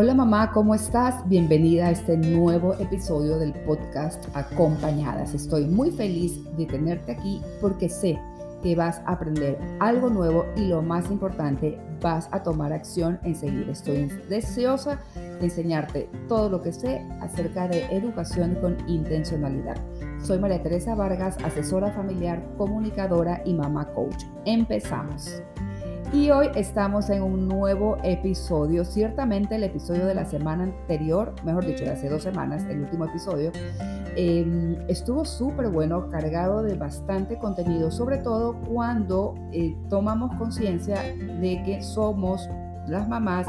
Hola 0.00 0.14
mamá, 0.14 0.52
¿cómo 0.52 0.76
estás? 0.76 1.28
Bienvenida 1.28 1.88
a 1.88 1.90
este 1.90 2.16
nuevo 2.16 2.72
episodio 2.74 3.36
del 3.36 3.52
podcast 3.52 4.24
Acompañadas. 4.32 5.34
Estoy 5.34 5.66
muy 5.66 5.90
feliz 5.90 6.38
de 6.56 6.66
tenerte 6.66 7.10
aquí 7.10 7.42
porque 7.60 7.88
sé 7.88 8.16
que 8.62 8.76
vas 8.76 9.00
a 9.06 9.14
aprender 9.14 9.58
algo 9.80 10.08
nuevo 10.08 10.46
y 10.54 10.66
lo 10.66 10.82
más 10.82 11.10
importante, 11.10 11.80
vas 12.00 12.28
a 12.30 12.44
tomar 12.44 12.72
acción 12.72 13.18
enseguida. 13.24 13.72
Estoy 13.72 14.06
deseosa 14.28 15.00
de 15.16 15.46
enseñarte 15.46 16.08
todo 16.28 16.48
lo 16.48 16.62
que 16.62 16.72
sé 16.72 17.04
acerca 17.20 17.66
de 17.66 17.82
educación 17.86 18.54
con 18.60 18.76
intencionalidad. 18.88 19.78
Soy 20.22 20.38
María 20.38 20.62
Teresa 20.62 20.94
Vargas, 20.94 21.36
asesora 21.42 21.90
familiar, 21.90 22.40
comunicadora 22.56 23.42
y 23.44 23.52
mamá 23.52 23.88
coach. 23.94 24.22
Empezamos. 24.44 25.42
Y 26.12 26.30
hoy 26.30 26.48
estamos 26.54 27.10
en 27.10 27.22
un 27.22 27.46
nuevo 27.48 27.98
episodio. 28.02 28.86
Ciertamente 28.86 29.56
el 29.56 29.64
episodio 29.64 30.06
de 30.06 30.14
la 30.14 30.24
semana 30.24 30.64
anterior, 30.64 31.34
mejor 31.44 31.66
dicho, 31.66 31.84
de 31.84 31.90
hace 31.90 32.08
dos 32.08 32.22
semanas, 32.22 32.64
el 32.64 32.80
último 32.80 33.04
episodio, 33.04 33.52
em, 34.16 34.76
estuvo 34.88 35.26
súper 35.26 35.68
bueno, 35.68 36.08
cargado 36.08 36.62
de 36.62 36.76
bastante 36.76 37.38
contenido, 37.38 37.90
sobre 37.90 38.18
todo 38.18 38.54
cuando 38.62 39.34
eh, 39.52 39.76
tomamos 39.90 40.34
conciencia 40.36 41.02
de 41.02 41.62
que 41.64 41.82
somos 41.82 42.48
las 42.86 43.06
mamás 43.06 43.46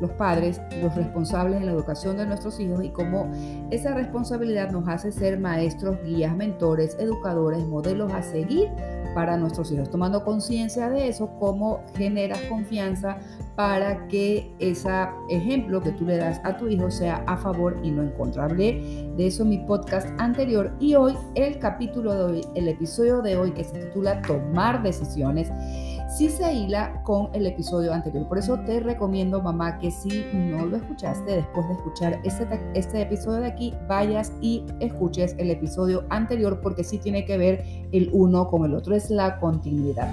los 0.00 0.12
padres, 0.12 0.60
los 0.80 0.94
responsables 0.94 1.56
en 1.56 1.66
la 1.66 1.72
educación 1.72 2.16
de 2.16 2.26
nuestros 2.26 2.60
hijos 2.60 2.84
y 2.84 2.90
cómo 2.90 3.30
esa 3.70 3.94
responsabilidad 3.94 4.70
nos 4.70 4.86
hace 4.88 5.10
ser 5.10 5.40
maestros, 5.40 5.96
guías, 6.04 6.36
mentores, 6.36 6.96
educadores, 7.00 7.66
modelos 7.66 8.12
a 8.12 8.22
seguir 8.22 8.68
para 9.14 9.36
nuestros 9.36 9.70
hijos. 9.72 9.90
Tomando 9.90 10.24
conciencia 10.24 10.88
de 10.90 11.08
eso, 11.08 11.30
cómo 11.38 11.80
generas 11.96 12.40
confianza 12.42 13.18
para 13.58 14.06
que 14.06 14.54
ese 14.60 14.88
ejemplo 15.30 15.82
que 15.82 15.90
tú 15.90 16.04
le 16.04 16.16
das 16.16 16.40
a 16.44 16.56
tu 16.56 16.68
hijo 16.68 16.92
sea 16.92 17.24
a 17.26 17.36
favor 17.36 17.76
y 17.82 17.90
no 17.90 18.02
en 18.02 18.10
contra. 18.10 18.44
Hablé 18.44 19.10
de 19.16 19.26
eso 19.26 19.42
en 19.42 19.48
mi 19.48 19.58
podcast 19.58 20.08
anterior 20.18 20.70
y 20.78 20.94
hoy 20.94 21.14
el 21.34 21.58
capítulo 21.58 22.14
de 22.14 22.22
hoy, 22.22 22.40
el 22.54 22.68
episodio 22.68 23.20
de 23.20 23.36
hoy 23.36 23.50
que 23.50 23.64
se 23.64 23.86
titula 23.86 24.22
Tomar 24.22 24.80
decisiones 24.84 25.50
sí 26.08 26.28
se 26.28 26.52
hila 26.52 27.02
con 27.02 27.28
el 27.34 27.46
episodio 27.46 27.92
anterior. 27.92 28.26
Por 28.28 28.38
eso 28.38 28.58
te 28.60 28.80
recomiendo, 28.80 29.42
mamá, 29.42 29.78
que 29.78 29.90
si 29.90 30.24
no 30.32 30.64
lo 30.66 30.76
escuchaste 30.76 31.32
después 31.32 31.66
de 31.68 31.74
escuchar 31.74 32.20
este, 32.24 32.46
este 32.74 33.02
episodio 33.02 33.40
de 33.40 33.48
aquí, 33.48 33.74
vayas 33.88 34.32
y 34.40 34.64
escuches 34.80 35.34
el 35.38 35.50
episodio 35.50 36.04
anterior 36.10 36.60
porque 36.60 36.82
sí 36.82 36.98
tiene 36.98 37.24
que 37.24 37.36
ver 37.36 37.64
el 37.92 38.08
uno 38.12 38.48
con 38.48 38.64
el 38.64 38.74
otro. 38.74 38.94
Es 38.94 39.10
la 39.10 39.38
continuidad. 39.38 40.12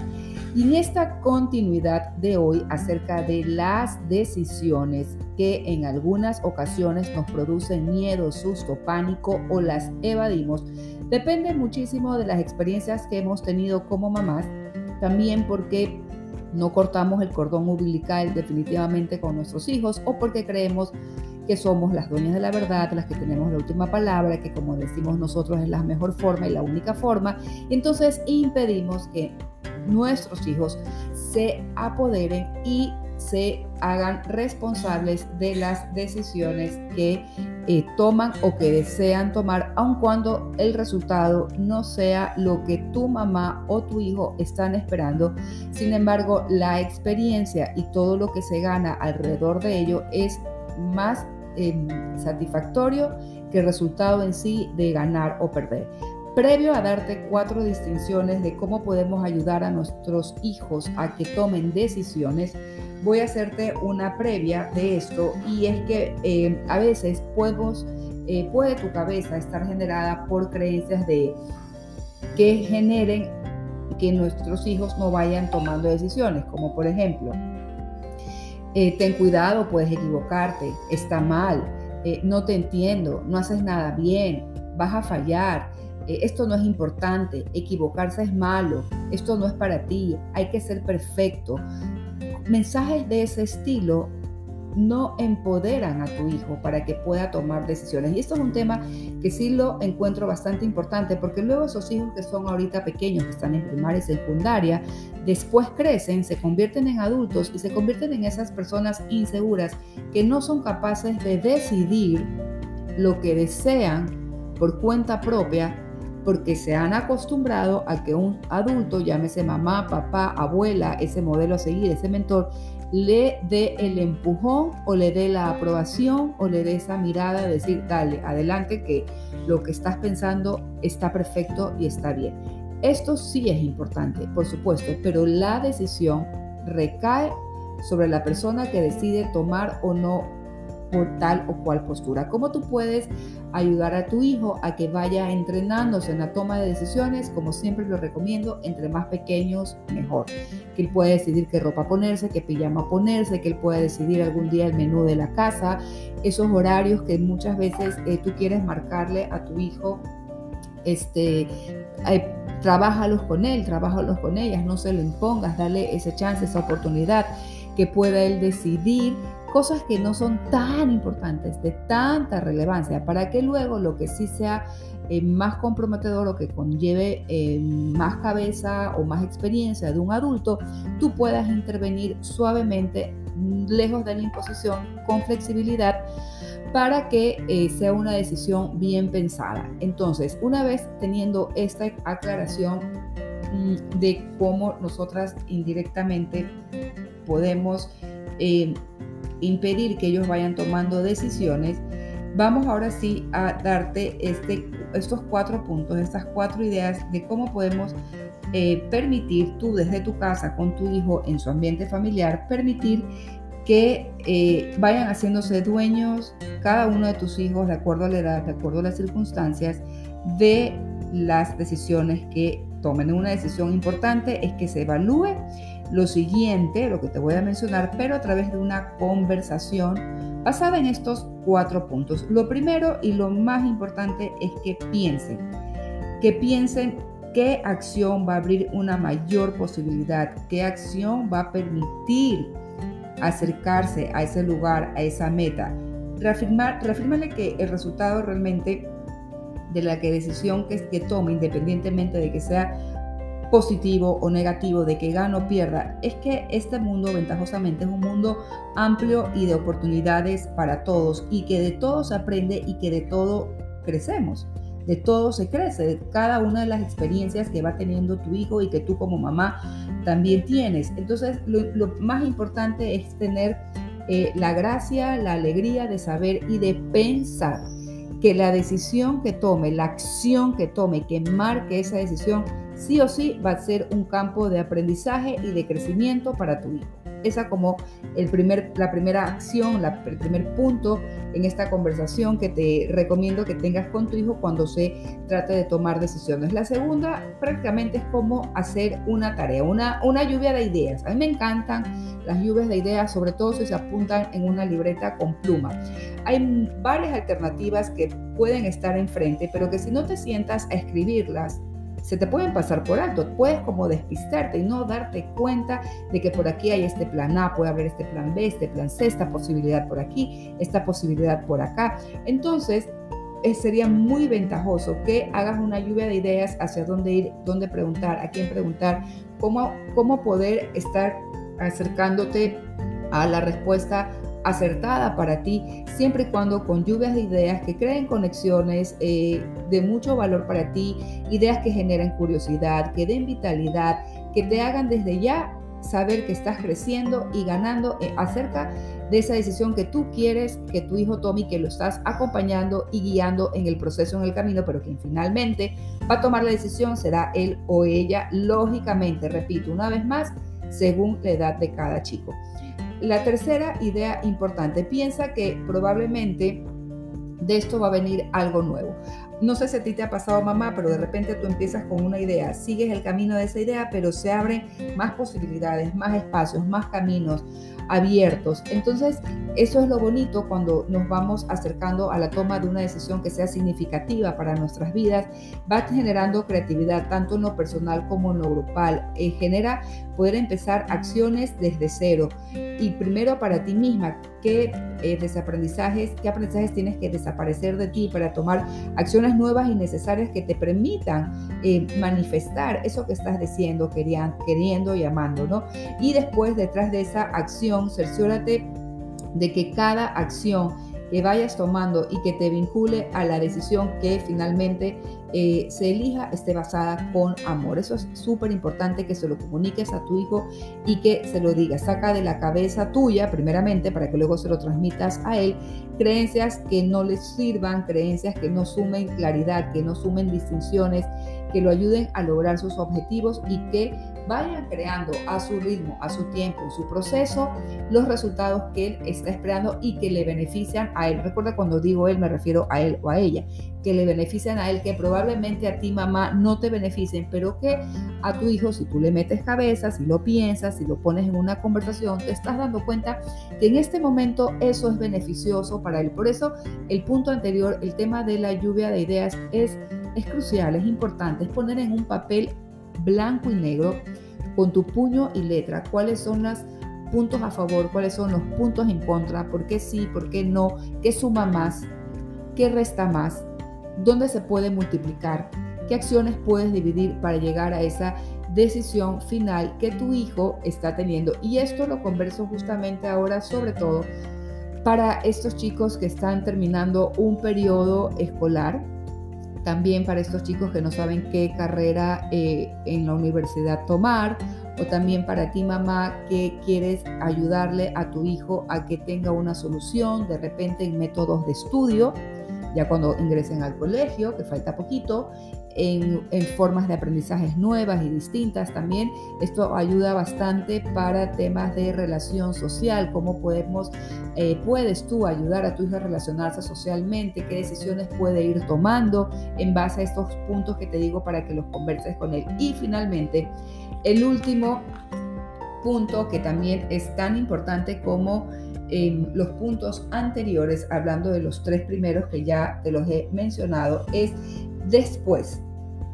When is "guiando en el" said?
353.01-353.77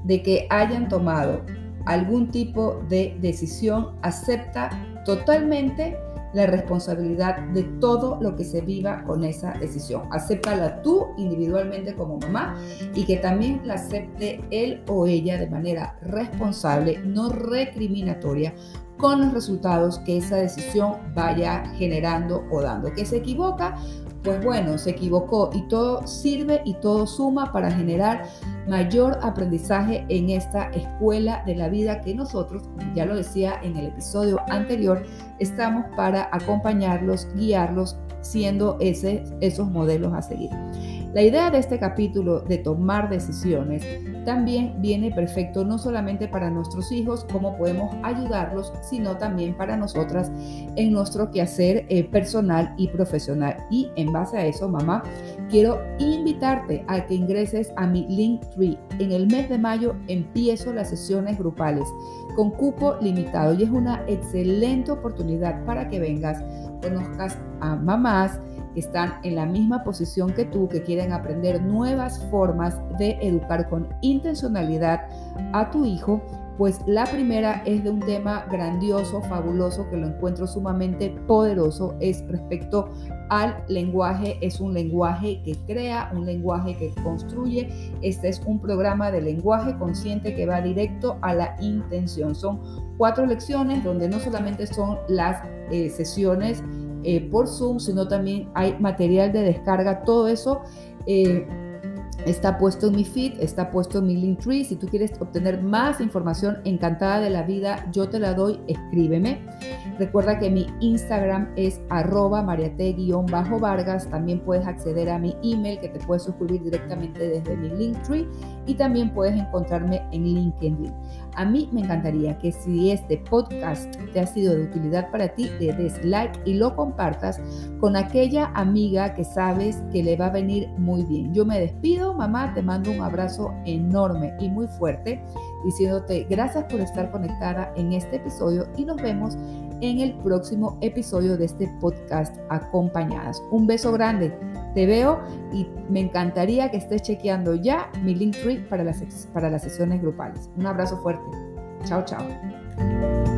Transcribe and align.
de 0.03 0.21
que 0.21 0.45
hayan 0.49 0.89
tomado 0.89 1.41
algún 1.85 2.31
tipo 2.31 2.83
de 2.89 3.17
decisión, 3.21 3.95
acepta 4.01 4.69
totalmente 5.05 5.97
la 6.33 6.45
responsabilidad 6.47 7.39
de 7.53 7.63
todo 7.79 8.17
lo 8.21 8.35
que 8.35 8.43
se 8.43 8.61
viva 8.61 9.03
con 9.03 9.23
esa 9.23 9.53
decisión. 9.53 10.03
Acéptala 10.11 10.81
tú 10.81 11.07
individualmente 11.17 11.93
como 11.93 12.17
mamá 12.17 12.55
y 12.95 13.05
que 13.05 13.17
también 13.17 13.61
la 13.65 13.75
acepte 13.75 14.41
él 14.49 14.81
o 14.87 15.05
ella 15.07 15.37
de 15.37 15.49
manera 15.49 15.97
responsable, 16.01 16.99
no 17.03 17.29
recriminatoria, 17.29 18.53
con 19.01 19.19
los 19.19 19.33
resultados 19.33 19.99
que 19.99 20.17
esa 20.17 20.37
decisión 20.37 20.97
vaya 21.15 21.65
generando 21.75 22.45
o 22.51 22.61
dando. 22.61 22.93
Que 22.93 23.03
se 23.03 23.17
equivoca, 23.17 23.75
pues 24.23 24.43
bueno, 24.45 24.77
se 24.77 24.91
equivocó 24.91 25.49
y 25.53 25.67
todo 25.67 26.05
sirve 26.05 26.61
y 26.63 26.75
todo 26.75 27.07
suma 27.07 27.51
para 27.51 27.71
generar 27.71 28.23
mayor 28.67 29.17
aprendizaje 29.23 30.05
en 30.09 30.29
esta 30.29 30.69
escuela 30.69 31.43
de 31.47 31.55
la 31.55 31.67
vida 31.67 32.01
que 32.01 32.13
nosotros, 32.13 32.63
ya 32.93 33.05
lo 33.05 33.15
decía 33.15 33.59
en 33.63 33.75
el 33.75 33.87
episodio 33.87 34.39
anterior, 34.49 35.03
estamos 35.39 35.83
para 35.95 36.29
acompañarlos, 36.31 37.27
guiarlos, 37.35 37.97
siendo 38.21 38.77
ese, 38.79 39.23
esos 39.41 39.67
modelos 39.71 40.13
a 40.13 40.21
seguir. 40.21 40.51
La 41.15 41.23
idea 41.23 41.49
de 41.49 41.57
este 41.57 41.79
capítulo 41.79 42.41
de 42.41 42.59
tomar 42.59 43.09
decisiones 43.09 43.83
también 44.25 44.75
viene 44.81 45.11
perfecto 45.11 45.65
no 45.65 45.77
solamente 45.77 46.27
para 46.27 46.49
nuestros 46.49 46.91
hijos, 46.91 47.25
cómo 47.31 47.57
podemos 47.57 47.93
ayudarlos, 48.03 48.73
sino 48.81 49.17
también 49.17 49.55
para 49.55 49.77
nosotras 49.77 50.31
en 50.75 50.91
nuestro 50.91 51.31
quehacer 51.31 51.85
eh, 51.89 52.03
personal 52.03 52.73
y 52.77 52.87
profesional. 52.87 53.57
Y 53.69 53.89
en 53.95 54.11
base 54.11 54.37
a 54.37 54.45
eso, 54.45 54.69
mamá, 54.69 55.03
quiero 55.49 55.79
invitarte 55.99 56.83
a 56.87 57.05
que 57.05 57.15
ingreses 57.15 57.71
a 57.77 57.87
mi 57.87 58.07
Linktree. 58.07 58.77
En 58.99 59.11
el 59.11 59.27
mes 59.27 59.49
de 59.49 59.57
mayo 59.57 59.95
empiezo 60.07 60.73
las 60.73 60.89
sesiones 60.89 61.37
grupales 61.37 61.87
con 62.35 62.51
cupo 62.51 62.95
limitado 63.01 63.53
y 63.53 63.63
es 63.63 63.69
una 63.69 64.03
excelente 64.07 64.91
oportunidad 64.91 65.63
para 65.65 65.87
que 65.89 65.99
vengas, 65.99 66.43
conozcas 66.81 67.37
a 67.59 67.75
mamás, 67.75 68.39
que 68.73 68.79
están 68.79 69.13
en 69.23 69.35
la 69.35 69.45
misma 69.45 69.83
posición 69.83 70.33
que 70.33 70.45
tú, 70.45 70.67
que 70.67 70.81
quieren 70.81 71.13
aprender 71.13 71.61
nuevas 71.61 72.23
formas 72.29 72.77
de 72.97 73.17
educar 73.21 73.69
con 73.69 73.89
intencionalidad 74.01 75.01
a 75.53 75.69
tu 75.71 75.85
hijo, 75.85 76.21
pues 76.57 76.79
la 76.85 77.05
primera 77.05 77.63
es 77.65 77.83
de 77.83 77.89
un 77.89 78.01
tema 78.01 78.45
grandioso, 78.51 79.21
fabuloso, 79.23 79.89
que 79.89 79.97
lo 79.97 80.05
encuentro 80.05 80.45
sumamente 80.45 81.09
poderoso, 81.25 81.95
es 81.99 82.23
respecto 82.27 82.89
al 83.29 83.63
lenguaje, 83.67 84.37
es 84.41 84.59
un 84.59 84.73
lenguaje 84.73 85.41
que 85.43 85.55
crea, 85.65 86.11
un 86.13 86.25
lenguaje 86.25 86.77
que 86.77 86.93
construye, 87.01 87.67
este 88.03 88.29
es 88.29 88.41
un 88.45 88.59
programa 88.59 89.09
de 89.09 89.21
lenguaje 89.21 89.75
consciente 89.77 90.35
que 90.35 90.45
va 90.45 90.61
directo 90.61 91.17
a 91.21 91.33
la 91.33 91.55
intención. 91.61 92.35
Son 92.35 92.59
cuatro 92.97 93.25
lecciones 93.25 93.83
donde 93.83 94.07
no 94.07 94.19
solamente 94.19 94.67
son 94.67 94.99
las 95.07 95.41
eh, 95.71 95.89
sesiones, 95.89 96.61
eh, 97.03 97.21
por 97.29 97.47
Zoom, 97.47 97.79
sino 97.79 98.07
también 98.07 98.49
hay 98.53 98.77
material 98.79 99.31
de 99.31 99.41
descarga, 99.41 100.03
todo 100.03 100.27
eso. 100.27 100.61
Eh, 101.05 101.47
está 102.25 102.57
puesto 102.57 102.87
en 102.87 102.95
mi 102.95 103.05
feed, 103.05 103.39
está 103.39 103.71
puesto 103.71 103.99
en 103.99 104.07
mi 104.07 104.15
link 104.15 104.39
tree. 104.39 104.63
Si 104.63 104.75
tú 104.75 104.87
quieres 104.87 105.11
obtener 105.19 105.61
más 105.61 106.01
información, 106.01 106.57
encantada 106.65 107.19
de 107.19 107.29
la 107.29 107.43
vida, 107.43 107.87
yo 107.91 108.09
te 108.09 108.19
la 108.19 108.33
doy, 108.33 108.59
escríbeme. 108.67 109.41
Recuerda 109.99 110.39
que 110.39 110.49
mi 110.49 110.67
Instagram 110.79 111.49
es 111.55 111.81
arroba 111.89 112.41
mariate-vargas. 112.41 114.09
También 114.09 114.39
puedes 114.39 114.65
acceder 114.65 115.09
a 115.09 115.19
mi 115.19 115.35
email 115.43 115.79
que 115.79 115.89
te 115.89 115.99
puedes 115.99 116.23
suscribir 116.23 116.63
directamente 116.63 117.27
desde 117.27 117.55
mi 117.57 117.69
link 117.69 118.01
tree 118.03 118.27
y 118.65 118.75
también 118.75 119.13
puedes 119.13 119.39
encontrarme 119.39 120.01
en 120.11 120.23
LinkedIn. 120.23 120.93
A 121.35 121.45
mí 121.45 121.69
me 121.71 121.81
encantaría 121.81 122.37
que 122.39 122.51
si 122.51 122.91
este 122.91 123.17
podcast 123.17 123.95
te 124.13 124.19
ha 124.19 124.27
sido 124.27 124.55
de 124.55 124.63
utilidad 124.63 125.09
para 125.11 125.29
ti, 125.29 125.49
le 125.59 125.71
des 125.73 126.03
like 126.03 126.39
y 126.45 126.55
lo 126.55 126.75
compartas 126.75 127.41
con 127.79 127.95
aquella 127.95 128.51
amiga 128.53 129.13
que 129.13 129.23
sabes 129.23 129.81
que 129.91 130.03
le 130.03 130.17
va 130.17 130.27
a 130.27 130.31
venir 130.31 130.69
muy 130.77 131.03
bien. 131.03 131.33
Yo 131.33 131.45
me 131.45 131.59
despido, 131.59 132.10
mamá, 132.13 132.53
te 132.53 132.61
mando 132.61 132.91
un 132.91 133.01
abrazo 133.01 133.53
enorme 133.65 134.33
y 134.39 134.49
muy 134.49 134.67
fuerte, 134.67 135.23
diciéndote 135.63 136.25
gracias 136.29 136.65
por 136.65 136.79
estar 136.79 137.11
conectada 137.11 137.71
en 137.75 137.93
este 137.93 138.17
episodio 138.17 138.67
y 138.77 138.85
nos 138.85 138.97
vemos 139.01 139.35
en 139.81 139.99
el 139.99 140.13
próximo 140.19 140.77
episodio 140.81 141.37
de 141.37 141.45
este 141.45 141.67
podcast 141.79 142.37
acompañadas. 142.49 143.41
Un 143.51 143.67
beso 143.67 143.91
grande. 143.91 144.37
Te 144.75 144.85
veo 144.85 145.19
y 145.51 145.67
me 145.89 145.99
encantaría 146.01 146.69
que 146.71 146.77
estés 146.77 147.01
chequeando 147.01 147.55
ya 147.55 147.89
mi 148.03 148.15
link 148.15 148.37
tree 148.41 148.59
para 148.69 148.83
las, 148.83 149.01
para 149.33 149.49
las 149.49 149.63
sesiones 149.63 150.01
grupales. 150.01 150.49
Un 150.55 150.67
abrazo 150.67 150.97
fuerte. 151.01 151.25
Chao, 151.83 152.05
chao. 152.05 153.30